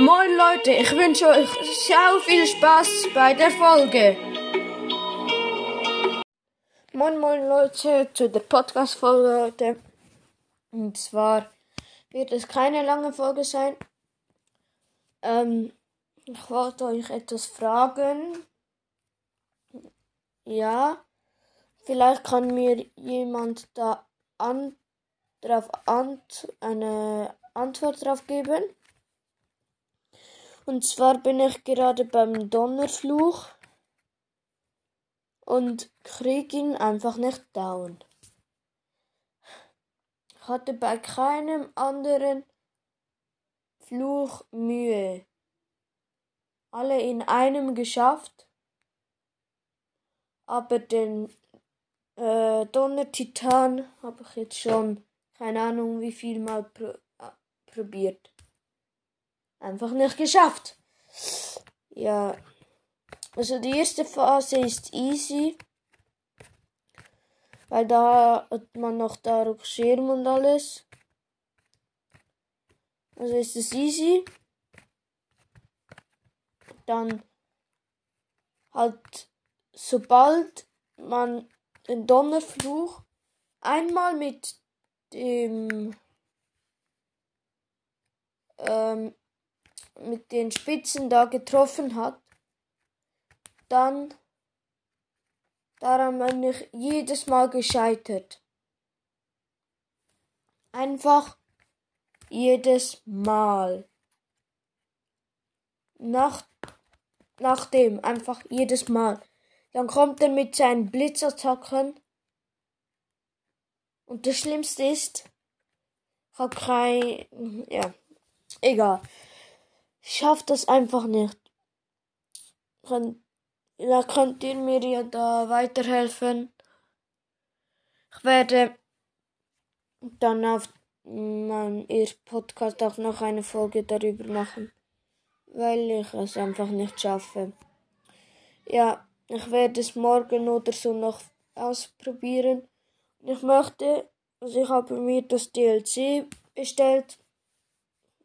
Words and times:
Moin 0.00 0.34
Leute, 0.34 0.70
ich 0.70 0.90
wünsche 0.92 1.28
euch 1.28 1.50
sehr 1.86 2.20
viel 2.22 2.46
Spaß 2.46 3.08
bei 3.12 3.34
der 3.34 3.50
Folge. 3.50 4.16
Moin 6.94 7.18
Moin 7.18 7.46
Leute 7.46 8.08
zu 8.14 8.30
der 8.30 8.40
Podcast-Folge 8.40 9.42
heute. 9.42 9.76
Und 10.70 10.96
zwar 10.96 11.50
wird 12.12 12.32
es 12.32 12.48
keine 12.48 12.82
lange 12.82 13.12
Folge 13.12 13.44
sein. 13.44 13.76
Ähm, 15.20 15.70
ich 16.24 16.48
wollte 16.48 16.86
euch 16.86 17.10
etwas 17.10 17.44
fragen. 17.44 18.46
Ja, 20.46 20.96
vielleicht 21.84 22.24
kann 22.24 22.46
mir 22.46 22.86
jemand 22.96 23.68
da 23.74 24.06
an, 24.38 24.76
drauf 25.42 25.68
ant, 25.84 26.48
eine 26.60 27.34
Antwort 27.52 28.02
drauf 28.02 28.26
geben. 28.26 28.62
Und 30.70 30.84
zwar 30.84 31.18
bin 31.18 31.40
ich 31.40 31.64
gerade 31.64 32.04
beim 32.04 32.48
Donnerfluch 32.48 33.48
und 35.44 35.90
krieg 36.04 36.52
ihn 36.52 36.76
einfach 36.76 37.16
nicht 37.16 37.44
down. 37.52 37.98
Ich 40.32 40.46
hatte 40.46 40.72
bei 40.72 40.96
keinem 40.96 41.72
anderen 41.74 42.44
Fluch 43.80 44.44
Mühe. 44.52 45.26
Alle 46.70 47.00
in 47.02 47.22
einem 47.22 47.74
geschafft, 47.74 48.46
aber 50.46 50.78
den 50.78 51.34
äh, 52.14 52.64
Donner-Titan 52.66 53.90
habe 54.02 54.22
ich 54.22 54.36
jetzt 54.36 54.58
schon 54.60 55.04
keine 55.34 55.62
Ahnung 55.62 56.00
wie 56.00 56.12
viel 56.12 56.38
mal 56.38 56.62
pro 56.62 56.90
äh, 57.18 57.32
probiert 57.66 58.30
einfach 59.60 59.92
nicht 59.92 60.16
geschafft. 60.16 60.76
Ja. 61.90 62.36
Also 63.36 63.60
die 63.60 63.78
erste 63.78 64.04
Phase 64.04 64.58
ist 64.58 64.92
easy. 64.92 65.56
Weil 67.68 67.86
da 67.86 68.48
hat 68.50 68.76
man 68.76 68.96
noch 68.96 69.16
da 69.16 69.54
Schirm 69.62 70.10
und 70.10 70.26
alles. 70.26 70.84
Also 73.14 73.36
ist 73.36 73.54
es 73.54 73.72
easy. 73.72 74.24
Dann 76.86 77.22
halt 78.72 79.30
sobald 79.72 80.66
man 80.96 81.48
den 81.88 82.06
Donnerfluch 82.06 83.02
einmal 83.60 84.16
mit 84.16 84.56
dem 85.12 85.96
ähm, 88.58 89.14
mit 90.00 90.32
den 90.32 90.50
Spitzen 90.50 91.10
da 91.10 91.26
getroffen 91.26 91.94
hat, 91.94 92.20
dann 93.68 94.14
daran 95.78 96.18
bin 96.18 96.42
ich 96.42 96.68
jedes 96.72 97.26
Mal 97.26 97.48
gescheitert. 97.48 98.42
Einfach 100.72 101.36
jedes 102.28 103.02
Mal. 103.04 103.88
Nach, 105.98 106.46
nachdem, 107.38 108.02
einfach 108.04 108.42
jedes 108.48 108.88
Mal. 108.88 109.20
Dann 109.72 109.86
kommt 109.86 110.20
er 110.20 110.28
mit 110.28 110.56
seinen 110.56 110.90
Blitzattacken. 110.90 111.98
Und 114.06 114.26
das 114.26 114.36
Schlimmste 114.38 114.84
ist, 114.84 115.24
ich 116.32 116.38
habe 116.38 116.56
kein, 116.56 117.66
ja, 117.68 117.92
egal. 118.60 119.02
Ich 120.02 120.16
schaff 120.16 120.42
das 120.42 120.68
einfach 120.68 121.06
nicht. 121.06 121.38
Da 122.82 124.02
könnt 124.02 124.42
ihr 124.42 124.54
mir 124.54 124.80
ja 124.80 125.02
da 125.02 125.48
weiterhelfen. 125.48 126.52
Ich 128.12 128.24
werde 128.24 128.76
dann 130.00 130.44
auf 130.44 130.68
meinem 131.04 131.86
Podcast 132.24 132.82
auch 132.82 132.98
noch 132.98 133.20
eine 133.22 133.42
Folge 133.42 133.84
darüber 133.84 134.24
machen, 134.24 134.72
weil 135.46 135.90
ich 135.90 136.12
es 136.14 136.36
einfach 136.36 136.68
nicht 136.68 137.00
schaffe. 137.00 137.52
Ja, 138.66 139.06
ich 139.28 139.50
werde 139.50 139.80
es 139.80 139.94
morgen 139.94 140.48
oder 140.48 140.72
so 140.72 140.92
noch 140.92 141.20
ausprobieren. 141.54 142.68
Ich 143.20 143.42
möchte, 143.42 144.08
also 144.40 144.62
ich 144.62 144.68
habe 144.68 144.94
mir 144.94 145.22
das 145.22 145.52
DLC 145.52 146.26
bestellt 146.54 147.18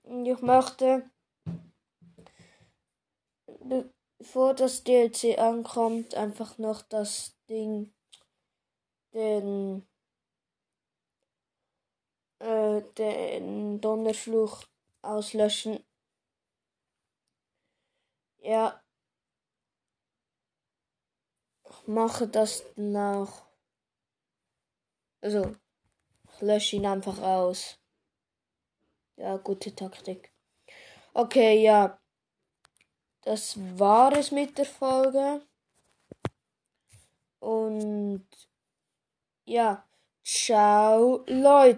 und 0.04 0.26
ich 0.26 0.42
möchte 0.42 1.10
bevor 3.66 4.54
das 4.54 4.84
DLC 4.84 5.38
ankommt, 5.38 6.16
einfach 6.16 6.58
noch 6.58 6.82
das 6.84 7.38
Ding, 7.50 7.94
den, 9.14 9.88
äh, 12.40 12.82
den 12.98 13.82
Donnerfluch 13.82 14.66
auslöschen. 15.02 15.84
Ja, 18.40 18.82
ich 21.64 21.88
mache 21.88 22.28
das 22.28 22.64
nach. 22.76 23.46
Also, 25.22 25.56
ich 26.34 26.42
lösche 26.42 26.76
ihn 26.76 26.86
einfach 26.86 27.20
aus. 27.20 27.80
Ja, 29.18 29.38
gute 29.38 29.74
Taktik. 29.74 30.32
Okay, 31.14 31.64
ja 31.64 31.98
das 33.26 33.58
war 33.78 34.14
es 34.14 34.32
mit 34.32 34.58
der 34.58 34.66
Folge. 34.66 35.42
Und 37.40 38.26
ja, 39.46 39.84
ciao 40.24 41.24
Leute. 41.28 41.74